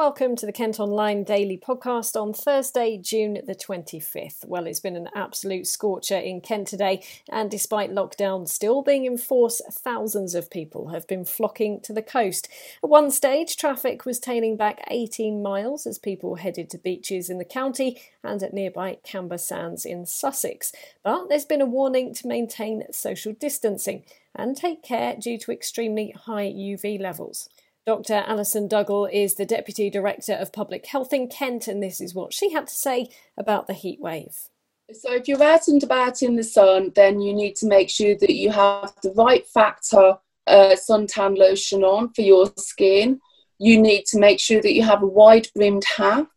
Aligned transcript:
Welcome 0.00 0.34
to 0.36 0.46
the 0.46 0.52
Kent 0.52 0.80
Online 0.80 1.24
Daily 1.24 1.58
Podcast 1.58 2.18
on 2.18 2.32
Thursday, 2.32 2.96
June 2.96 3.34
the 3.46 3.54
25th. 3.54 4.46
Well, 4.46 4.66
it's 4.66 4.80
been 4.80 4.96
an 4.96 5.10
absolute 5.14 5.66
scorcher 5.66 6.16
in 6.16 6.40
Kent 6.40 6.68
today, 6.68 7.04
and 7.28 7.50
despite 7.50 7.92
lockdown 7.92 8.48
still 8.48 8.80
being 8.80 9.04
in 9.04 9.18
force, 9.18 9.60
thousands 9.70 10.34
of 10.34 10.50
people 10.50 10.88
have 10.88 11.06
been 11.06 11.26
flocking 11.26 11.80
to 11.82 11.92
the 11.92 12.00
coast. 12.00 12.48
At 12.82 12.88
one 12.88 13.10
stage, 13.10 13.58
traffic 13.58 14.06
was 14.06 14.18
tailing 14.18 14.56
back 14.56 14.82
18 14.88 15.42
miles 15.42 15.86
as 15.86 15.98
people 15.98 16.36
headed 16.36 16.70
to 16.70 16.78
beaches 16.78 17.28
in 17.28 17.36
the 17.36 17.44
county 17.44 18.00
and 18.24 18.42
at 18.42 18.54
nearby 18.54 18.96
Camber 19.04 19.36
Sands 19.36 19.84
in 19.84 20.06
Sussex. 20.06 20.72
But 21.02 21.28
there's 21.28 21.44
been 21.44 21.60
a 21.60 21.66
warning 21.66 22.14
to 22.14 22.26
maintain 22.26 22.84
social 22.90 23.34
distancing 23.34 24.04
and 24.34 24.56
take 24.56 24.82
care 24.82 25.14
due 25.16 25.36
to 25.36 25.52
extremely 25.52 26.12
high 26.12 26.46
UV 26.46 26.98
levels. 26.98 27.50
Dr. 27.90 28.22
Alison 28.24 28.68
Duggal 28.68 29.12
is 29.12 29.34
the 29.34 29.44
Deputy 29.44 29.90
Director 29.90 30.34
of 30.34 30.52
Public 30.52 30.86
Health 30.86 31.12
in 31.12 31.26
Kent, 31.26 31.66
and 31.66 31.82
this 31.82 32.00
is 32.00 32.14
what 32.14 32.32
she 32.32 32.52
had 32.52 32.68
to 32.68 32.72
say 32.72 33.08
about 33.36 33.66
the 33.66 33.72
heat 33.72 34.00
wave. 34.00 34.46
So, 34.92 35.12
if 35.12 35.26
you're 35.26 35.42
out 35.42 35.66
and 35.66 35.82
about 35.82 36.22
in 36.22 36.36
the 36.36 36.44
sun, 36.44 36.92
then 36.94 37.20
you 37.20 37.34
need 37.34 37.56
to 37.56 37.66
make 37.66 37.90
sure 37.90 38.14
that 38.14 38.36
you 38.36 38.52
have 38.52 38.94
the 39.02 39.10
right 39.16 39.44
factor 39.44 40.18
uh, 40.46 40.76
suntan 40.76 41.36
lotion 41.36 41.82
on 41.82 42.12
for 42.12 42.22
your 42.22 42.52
skin. 42.58 43.20
You 43.58 43.82
need 43.82 44.06
to 44.06 44.20
make 44.20 44.38
sure 44.38 44.62
that 44.62 44.72
you 44.72 44.84
have 44.84 45.02
a 45.02 45.08
wide 45.08 45.48
brimmed 45.56 45.82
hat 45.84 46.28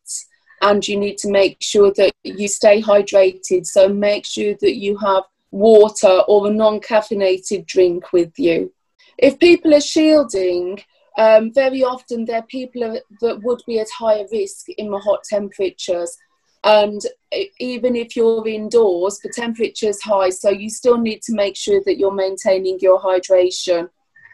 and 0.64 0.88
you 0.88 0.98
need 0.98 1.20
to 1.20 1.30
make 1.30 1.58
sure 1.60 1.94
that 1.98 2.14
you 2.24 2.48
stay 2.48 2.82
hydrated. 2.82 3.68
So, 3.68 3.90
make 3.90 4.26
sure 4.26 4.56
that 4.60 4.78
you 4.78 4.98
have 4.98 5.26
water 5.52 6.24
or 6.28 6.48
a 6.48 6.52
non 6.52 6.80
caffeinated 6.80 7.68
drink 7.68 8.12
with 8.12 8.40
you. 8.40 8.74
If 9.20 9.38
people 9.38 9.76
are 9.76 9.82
shielding, 9.82 10.80
um, 11.18 11.54
very 11.54 11.84
often, 11.84 12.26
there 12.26 12.40
are 12.40 12.48
people 12.48 13.00
that 13.22 13.44
would 13.44 13.62
be 13.68 13.80
at 13.80 13.90
higher 13.90 14.26
risk 14.32 14.70
in 14.70 14.90
the 14.90 15.00
hot 15.00 15.24
temperatures. 15.24 16.18
And 16.64 17.02
even 17.60 17.96
if 17.96 18.16
you're 18.16 18.48
indoors, 18.48 19.20
the 19.20 19.30
temperature 19.30 19.90
is 19.90 20.02
high, 20.02 20.30
so 20.30 20.50
you 20.50 20.70
still 20.70 20.98
need 20.98 21.22
to 21.24 21.34
make 21.34 21.56
sure 21.56 21.82
that 21.86 21.98
you're 21.98 22.14
maintaining 22.14 22.80
your 22.80 23.02
hydration 23.02 23.90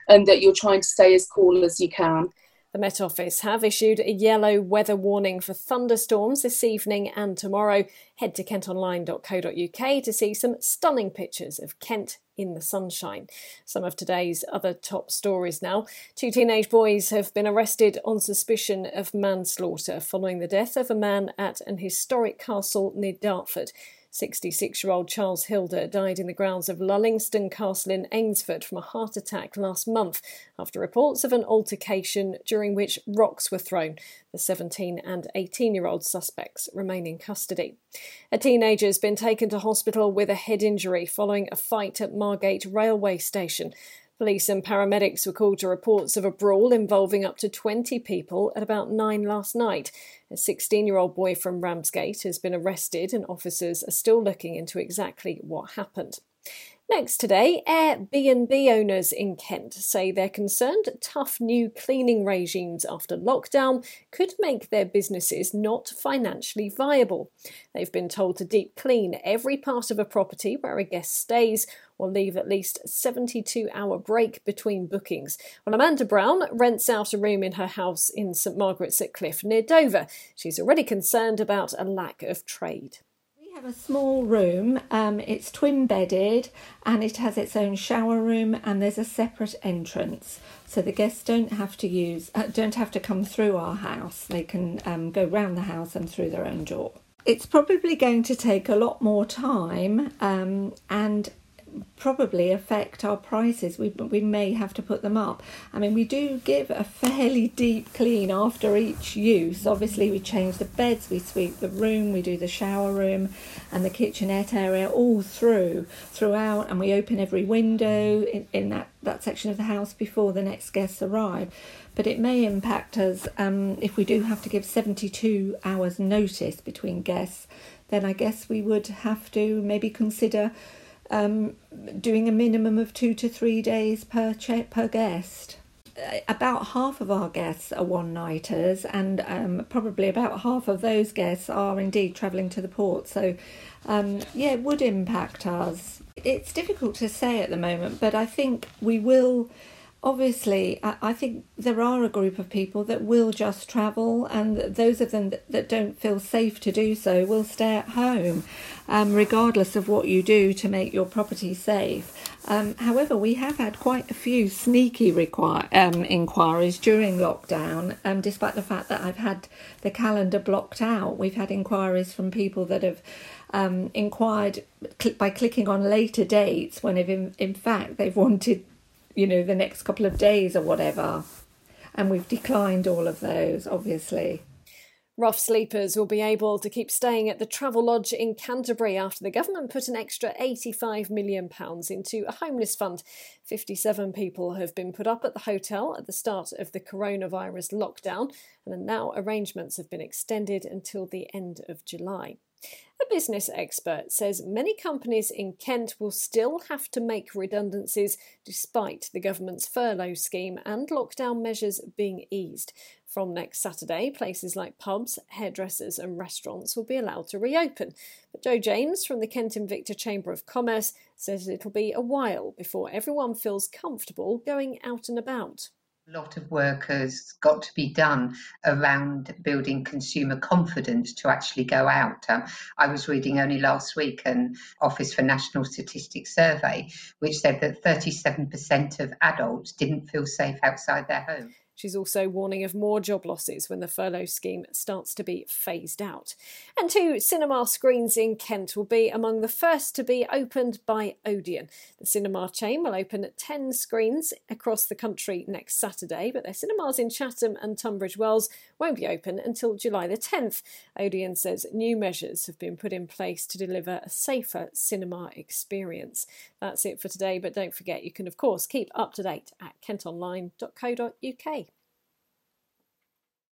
and 0.08 0.28
that 0.28 0.42
you're 0.42 0.54
trying 0.54 0.82
to 0.82 0.88
stay 0.88 1.16
as 1.16 1.28
cool 1.28 1.66
as 1.66 1.80
you 1.80 1.90
can. 1.90 2.30
The 2.72 2.78
Met 2.78 3.02
Office 3.02 3.40
have 3.40 3.64
issued 3.64 4.00
a 4.00 4.12
yellow 4.12 4.62
weather 4.62 4.96
warning 4.96 5.40
for 5.40 5.56
thunderstorms 5.56 6.44
this 6.44 6.64
evening 6.64 7.10
and 7.16 7.36
tomorrow. 7.36 7.86
Head 8.18 8.36
to 8.36 8.44
kentonline.co.uk 8.44 10.04
to 10.04 10.14
see 10.14 10.34
some 10.36 10.56
stunning 10.60 11.10
pictures 11.10 11.58
of 11.58 11.80
Kent 11.80 12.20
in 12.38 12.54
the 12.54 12.62
sunshine. 12.62 13.26
Some 13.66 13.84
of 13.84 13.96
today's 13.96 14.46
other 14.54 14.76
top 14.76 15.10
stories 15.10 15.64
now. 15.64 15.88
Two 16.14 16.30
teenage 16.30 16.70
boys 16.70 17.10
have 17.10 17.34
been 17.34 17.48
arrested 17.48 17.98
on 18.06 18.20
suspicion 18.20 18.86
of 18.86 19.16
manslaughter 19.16 20.00
following 20.00 20.38
the 20.38 20.48
death 20.48 20.78
of 20.78 20.92
a 20.92 20.96
man 20.96 21.32
at 21.40 21.62
an 21.62 21.80
historic 21.80 22.38
castle 22.38 22.94
near 22.96 23.14
Dartford. 23.14 23.72
66 24.12 24.84
year 24.84 24.92
old 24.92 25.08
Charles 25.08 25.46
Hilder 25.46 25.86
died 25.86 26.18
in 26.18 26.28
the 26.28 26.34
grounds 26.34 26.68
of 26.68 26.80
Lullingstone 26.80 27.52
Castle 27.52 27.92
in 27.92 28.08
Eynsford 28.12 28.64
from 28.64 28.80
a 28.80 28.82
heart 28.82 29.16
attack 29.16 29.56
last 29.56 29.88
month 29.88 30.22
after 30.58 30.80
reports 30.80 31.24
of 31.24 31.32
an 31.32 31.44
altercation 31.44 32.38
during 32.46 32.74
which 32.74 32.98
rocks 33.06 33.52
were 33.52 33.60
thrown. 33.60 33.98
The 34.32 34.40
17 34.40 35.00
and 35.00 35.28
18 35.36 35.76
year 35.76 35.86
old 35.86 36.04
suspects 36.04 36.70
remain 36.74 37.06
in 37.06 37.20
custody. 37.20 37.76
A 38.32 38.38
teenager 38.40 38.88
has 38.88 38.98
been 38.98 39.16
taken 39.16 39.48
to 39.50 39.60
hospital 39.60 40.12
with 40.12 40.30
a 40.30 40.36
head 40.36 40.64
injury 40.64 41.06
following 41.06 41.48
a 41.52 41.56
fight 41.56 42.02
at 42.02 42.16
Margate 42.16 42.66
railway 42.66 43.20
station. 43.20 43.74
Police 44.20 44.50
and 44.50 44.62
paramedics 44.62 45.26
were 45.26 45.32
called 45.32 45.60
to 45.60 45.70
reports 45.70 46.18
of 46.18 46.26
a 46.26 46.30
brawl 46.30 46.74
involving 46.74 47.24
up 47.24 47.38
to 47.38 47.48
20 47.48 48.00
people 48.00 48.52
at 48.54 48.62
about 48.62 48.92
9 48.92 49.24
last 49.24 49.56
night. 49.56 49.94
A 50.30 50.36
16 50.36 50.86
year 50.86 50.98
old 50.98 51.16
boy 51.16 51.36
from 51.36 51.62
Ramsgate 51.62 52.24
has 52.24 52.38
been 52.38 52.54
arrested, 52.54 53.14
and 53.14 53.26
officers 53.30 53.82
are 53.82 53.92
still 53.92 54.22
looking 54.22 54.56
into 54.56 54.78
exactly 54.78 55.40
what 55.42 55.72
happened. 55.72 56.20
Next 56.92 57.18
today, 57.18 57.62
Airbnb 57.68 58.52
owners 58.72 59.12
in 59.12 59.36
Kent 59.36 59.76
say 59.76 60.12
they're 60.12 60.28
concerned 60.28 60.90
tough 61.00 61.40
new 61.40 61.70
cleaning 61.70 62.26
regimes 62.26 62.84
after 62.84 63.16
lockdown 63.16 63.86
could 64.12 64.34
make 64.40 64.72
their 64.72 64.86
businesses 64.86 65.54
not 65.54 65.90
financially 65.90 66.68
viable. 66.68 67.30
They've 67.76 67.92
been 67.92 68.10
told 68.10 68.38
to 68.38 68.44
deep 68.44 68.76
clean 68.76 69.20
every 69.24 69.56
part 69.56 69.92
of 69.92 70.00
a 70.00 70.04
property 70.04 70.58
where 70.60 70.80
a 70.80 70.84
guest 70.84 71.16
stays 71.16 71.68
or 72.00 72.10
leave 72.10 72.36
at 72.36 72.50
least 72.50 72.80
72 72.90 73.70
hour 73.72 74.00
break 74.00 74.44
between 74.44 74.88
bookings. 74.88 75.38
Well, 75.68 75.76
Amanda 75.76 76.06
Brown 76.06 76.42
rents 76.52 76.90
out 76.90 77.14
a 77.14 77.20
room 77.20 77.44
in 77.44 77.52
her 77.52 77.68
house 77.68 78.10
in 78.10 78.34
St 78.34 78.58
Margaret's 78.58 79.00
at 79.00 79.14
Cliff 79.14 79.44
near 79.44 79.62
Dover. 79.62 80.08
She's 80.36 80.60
already 80.60 80.84
concerned 80.84 81.40
about 81.40 81.72
a 81.78 81.84
lack 81.84 82.24
of 82.24 82.48
trade 82.48 82.98
have 83.62 83.70
a 83.70 83.78
small 83.78 84.24
room. 84.24 84.80
Um, 84.90 85.20
it's 85.20 85.52
twin 85.52 85.86
bedded 85.86 86.48
and 86.86 87.04
it 87.04 87.18
has 87.18 87.38
its 87.38 87.58
own 87.58 87.76
shower 87.76 88.22
room 88.22 88.56
and 88.64 88.82
there's 88.82 88.98
a 88.98 89.04
separate 89.04 89.54
entrance, 89.64 90.40
so 90.66 90.82
the 90.82 90.94
guests 90.94 91.24
don't 91.26 91.52
have 91.52 91.76
to 91.78 91.88
use 91.88 92.32
uh, 92.34 92.44
don't 92.44 92.76
have 92.76 92.90
to 92.92 93.02
come 93.02 93.26
through 93.26 93.58
our 93.58 93.76
house. 93.76 94.28
They 94.28 94.44
can 94.44 94.80
um, 94.86 95.12
go 95.12 95.26
round 95.26 95.58
the 95.58 95.64
house 95.64 95.94
and 95.94 96.10
through 96.10 96.30
their 96.30 96.46
own 96.46 96.64
door. 96.64 96.94
It's 97.26 97.46
probably 97.46 97.98
going 97.98 98.24
to 98.24 98.36
take 98.36 98.70
a 98.70 98.78
lot 98.78 99.02
more 99.02 99.26
time 99.26 100.14
um, 100.22 100.74
and 100.90 101.30
probably 101.96 102.52
affect 102.52 103.04
our 103.04 103.18
prices. 103.18 103.78
We, 103.78 103.90
we 103.90 104.22
may 104.22 104.54
have 104.54 104.74
to 104.76 104.82
put 104.82 105.02
them 105.02 105.18
up. 105.18 105.44
I 105.74 105.80
mean, 105.80 105.94
we 105.94 106.04
do 106.04 106.40
give 106.44 106.70
a 106.70 106.84
fairly 106.84 107.50
deep 107.50 107.94
clean 107.94 108.32
after 108.32 108.78
each 108.78 109.16
use. 109.16 109.68
Obviously, 109.68 110.10
we 110.10 110.20
change 110.20 110.58
the 110.58 110.66
beds, 110.66 111.10
we 111.10 111.20
sweep 111.20 111.60
the 111.60 111.70
room, 111.70 112.14
we 112.14 112.22
do 112.22 112.38
the 112.38 112.48
shower 112.48 112.92
room 112.92 113.30
and 113.72 113.84
the 113.84 113.90
kitchenette 113.90 114.54
area 114.54 114.90
all 114.90 115.22
through, 115.22 115.86
throughout, 116.12 116.70
and 116.70 116.80
we 116.80 116.94
open 116.94 117.20
every 117.20 117.44
window 117.44 118.22
in, 118.24 118.48
in 118.54 118.70
that, 118.70 118.90
that 119.04 119.24
section 119.24 119.52
of 119.52 119.58
the 119.58 119.64
house 119.64 119.94
before 119.94 120.34
the 120.34 120.42
next 120.42 120.70
guests 120.72 121.02
arrive. 121.02 121.54
But 121.96 122.08
it 122.08 122.20
may 122.20 122.46
impact 122.46 122.98
us 122.98 123.28
um, 123.38 123.78
if 123.82 123.98
we 123.98 124.06
do 124.06 124.22
have 124.22 124.42
to 124.44 124.50
give 124.50 124.64
72 124.64 125.58
hours 125.66 126.00
notice 126.00 126.62
between 126.62 127.02
guests, 127.02 127.48
then 127.90 128.06
I 128.06 128.14
guess 128.14 128.48
we 128.48 128.62
would 128.62 128.88
have 128.88 129.32
to 129.32 129.62
maybe 129.62 129.90
consider 129.90 130.52
um, 131.10 131.56
doing 132.00 132.28
a 132.28 132.32
minimum 132.32 132.78
of 132.78 132.94
two 132.94 133.14
to 133.16 133.30
three 133.30 133.62
days 133.62 134.04
per 134.04 134.34
per 134.70 134.88
guest. 134.88 135.58
Uh, 135.98 136.20
about 136.28 136.68
half 136.68 137.02
of 137.02 137.12
our 137.12 137.30
guests 137.30 137.72
are 137.72 137.84
one 137.84 138.14
nighters, 138.14 138.86
and 138.86 139.22
um, 139.28 139.66
probably 139.70 140.08
about 140.08 140.42
half 140.42 140.68
of 140.68 140.82
those 140.82 141.12
guests 141.12 141.50
are 141.50 141.80
indeed 141.80 142.16
travelling 142.16 142.50
to 142.50 142.62
the 142.62 142.68
port. 142.68 143.08
So, 143.08 143.36
um, 143.86 144.20
yeah, 144.34 144.52
it 144.52 144.62
would 144.62 144.82
impact 144.82 145.46
us. 145.46 146.02
It's 146.16 146.54
difficult 146.54 146.96
to 146.96 147.10
say 147.10 147.42
at 147.42 147.50
the 147.50 147.58
moment, 147.58 148.00
but 148.00 148.14
I 148.16 148.26
think 148.26 148.68
we 148.82 149.00
will 149.00 149.50
obviously, 150.02 150.80
I, 150.82 151.12
think 151.12 151.46
there 151.58 151.82
are 151.82 152.04
a 152.04 152.10
group 152.10 152.40
of 152.40 152.50
people 152.50 152.86
that 152.86 153.02
will 153.02 153.32
just 153.32 153.68
travel, 153.68 154.26
and 154.28 154.58
those 154.58 155.02
of 155.02 155.12
them 155.12 155.30
that, 155.32 155.52
that 155.52 155.68
don't 155.68 156.00
feel 156.00 156.20
safe 156.20 156.60
to 156.62 156.72
do 156.72 156.96
so 156.96 157.26
will 157.26 157.44
stay 157.44 157.76
at 157.76 157.90
home, 157.90 158.44
um, 158.88 159.14
regardless 159.14 159.76
of 159.76 159.90
what 159.90 160.08
you 160.08 160.24
do 160.24 160.54
to 160.54 160.70
make 160.70 160.94
your 160.94 161.06
property 161.06 161.54
safe. 161.54 162.16
Um, 162.48 162.76
however, 162.76 163.18
we 163.18 163.34
have 163.36 163.58
had 163.58 163.78
quite 163.80 164.10
a 164.10 164.14
few 164.14 164.48
sneaky 164.48 165.12
require, 165.12 165.68
um, 165.74 166.06
inquiries 166.06 166.78
during 166.78 167.18
lockdown, 167.18 167.98
um, 168.06 168.22
despite 168.22 168.56
the 168.56 168.62
fact 168.62 168.88
that 168.88 169.02
I've 169.02 169.18
had 169.18 169.50
the 169.82 169.92
calendar 169.92 170.40
blocked 170.40 170.82
out. 170.82 171.18
We've 171.18 171.36
had 171.36 171.52
inquiries 171.52 172.14
from 172.14 172.32
people 172.32 172.64
that 172.66 172.84
have 172.84 173.02
um, 173.52 173.92
inquired 173.94 174.64
by 175.18 175.30
clicking 175.30 175.68
on 175.68 175.84
later 175.84 176.24
dates 176.24 176.82
when, 176.82 176.98
in, 176.98 177.36
in 177.38 177.54
fact, 177.54 177.98
they've 177.98 178.16
wanted 178.16 178.64
you 179.16 179.28
know, 179.28 179.44
the 179.44 179.56
next 179.56 179.84
couple 179.84 180.06
of 180.06 180.18
days 180.18 180.56
or 180.56 180.62
whatever. 180.62 181.24
And 181.96 182.10
we've 182.10 182.28
declined 182.28 182.88
all 182.88 183.08
of 183.08 183.20
those, 183.20 183.68
obviously. 183.68 184.44
Rough 185.20 185.38
sleepers 185.38 185.98
will 185.98 186.06
be 186.06 186.22
able 186.22 186.60
to 186.60 186.70
keep 186.70 186.90
staying 186.90 187.28
at 187.28 187.40
the 187.40 187.46
Travelodge 187.46 188.14
in 188.14 188.36
Canterbury 188.36 188.96
after 188.96 189.22
the 189.22 189.30
government 189.30 189.70
put 189.70 189.90
an 189.90 189.96
extra 189.98 190.34
£85 190.40 191.10
million 191.10 191.50
into 191.90 192.24
a 192.26 192.32
homeless 192.32 192.74
fund. 192.74 193.04
57 193.44 194.14
people 194.14 194.54
have 194.54 194.74
been 194.74 194.94
put 194.94 195.08
up 195.08 195.26
at 195.26 195.34
the 195.34 195.42
hotel 195.42 195.94
at 195.98 196.06
the 196.06 196.14
start 196.14 196.54
of 196.58 196.72
the 196.72 196.80
coronavirus 196.80 197.74
lockdown, 197.74 198.32
and 198.66 198.86
now 198.86 199.12
arrangements 199.14 199.76
have 199.76 199.90
been 199.90 200.00
extended 200.00 200.64
until 200.64 201.06
the 201.06 201.28
end 201.34 201.60
of 201.68 201.84
July. 201.84 202.38
Business 203.10 203.50
expert 203.54 204.12
says 204.12 204.46
many 204.46 204.76
companies 204.76 205.32
in 205.32 205.54
Kent 205.54 205.96
will 206.00 206.12
still 206.12 206.60
have 206.70 206.90
to 206.92 207.02
make 207.02 207.34
redundancies 207.34 208.18
despite 208.46 209.10
the 209.12 209.20
government's 209.20 209.68
furlough 209.68 210.14
scheme 210.14 210.60
and 210.64 210.88
lockdown 210.90 211.42
measures 211.42 211.82
being 211.98 212.26
eased. 212.30 212.72
From 213.08 213.34
next 213.34 213.62
Saturday, 213.62 214.12
places 214.12 214.56
like 214.56 214.78
pubs, 214.78 215.18
hairdressers, 215.30 215.98
and 215.98 216.20
restaurants 216.20 216.78
will 216.78 216.84
be 216.84 216.98
allowed 216.98 217.28
to 217.30 217.40
reopen. 217.40 217.96
But 218.32 218.44
Jo 218.44 218.60
James 218.60 219.04
from 219.06 219.20
the 219.20 219.28
Kent 219.28 219.54
Invicta 219.54 219.98
Chamber 219.98 220.32
of 220.32 220.46
Commerce 220.46 220.94
says 221.16 221.48
it'll 221.48 221.72
be 221.72 221.92
a 221.92 222.02
while 222.02 222.54
before 222.56 222.92
everyone 222.92 223.34
feels 223.34 223.68
comfortable 223.68 224.38
going 224.38 224.78
out 224.84 225.10
and 225.10 225.18
about 225.18 225.70
lot 226.12 226.38
of 226.38 226.50
work 226.50 226.86
has 226.88 227.34
got 227.42 227.62
to 227.62 227.74
be 227.76 227.94
done 227.94 228.36
around 228.66 229.36
building 229.44 229.84
consumer 229.84 230.38
confidence 230.38 231.14
to 231.14 231.30
actually 231.30 231.64
go 231.64 231.88
out. 231.88 232.26
Um, 232.30 232.46
I 232.78 232.88
was 232.88 233.08
reading 233.08 233.40
only 233.40 233.60
last 233.60 233.96
week 233.96 234.24
an 234.26 234.56
Office 234.82 235.14
for 235.14 235.22
National 235.22 235.64
Statistics 235.64 236.34
survey, 236.34 236.90
which 237.20 237.38
said 237.38 237.62
that 237.62 237.84
37% 237.84 239.00
of 239.00 239.14
adults 239.22 239.74
didn't 239.74 240.08
feel 240.08 240.26
safe 240.26 240.58
outside 240.64 241.08
their 241.08 241.22
home. 241.22 241.54
She's 241.80 241.96
also 241.96 242.28
warning 242.28 242.66
of 242.66 242.76
more 242.76 243.00
job 243.00 243.26
losses 243.26 243.70
when 243.70 243.80
the 243.80 243.88
furlough 243.88 244.26
scheme 244.26 244.66
starts 244.74 245.16
to 245.16 245.24
be 245.24 245.46
phased 245.48 246.02
out. 246.02 246.36
And 246.78 246.90
two 246.90 247.22
cinema 247.22 247.66
screens 247.66 248.18
in 248.18 248.36
Kent 248.36 248.76
will 248.76 248.84
be 248.84 249.08
among 249.08 249.40
the 249.40 249.48
first 249.48 249.96
to 249.96 250.04
be 250.04 250.28
opened 250.30 250.80
by 250.86 251.16
Odeon. 251.26 251.70
The 251.98 252.06
cinema 252.06 252.50
chain 252.50 252.84
will 252.84 252.94
open 252.94 253.26
10 253.38 253.72
screens 253.72 254.34
across 254.50 254.84
the 254.84 254.94
country 254.94 255.46
next 255.48 255.80
Saturday, 255.80 256.32
but 256.34 256.44
their 256.44 256.54
cinemas 256.54 257.00
in 257.00 257.10
Chatham 257.10 257.56
and 257.62 257.78
Tunbridge 257.78 258.18
Wells 258.18 258.50
won't 258.78 258.98
be 258.98 259.08
open 259.08 259.40
until 259.40 259.76
July 259.76 260.06
the 260.06 260.18
10th. 260.18 260.62
Odeon 261.00 261.38
says 261.38 261.66
new 261.72 261.96
measures 261.96 262.48
have 262.48 262.60
been 262.60 262.76
put 262.76 262.92
in 262.92 263.08
place 263.08 263.46
to 263.46 263.58
deliver 263.58 264.02
a 264.04 264.10
safer 264.10 264.70
cinema 264.74 265.30
experience. 265.34 266.28
That's 266.60 266.86
it 266.86 267.00
for 267.00 267.08
today, 267.08 267.40
but 267.40 267.54
don't 267.54 267.74
forget 267.74 268.04
you 268.04 268.12
can, 268.12 268.28
of 268.28 268.36
course, 268.36 268.68
keep 268.68 268.90
up 268.94 269.14
to 269.14 269.24
date 269.24 269.54
at 269.62 269.76
kentonline.co.uk. 269.82 271.69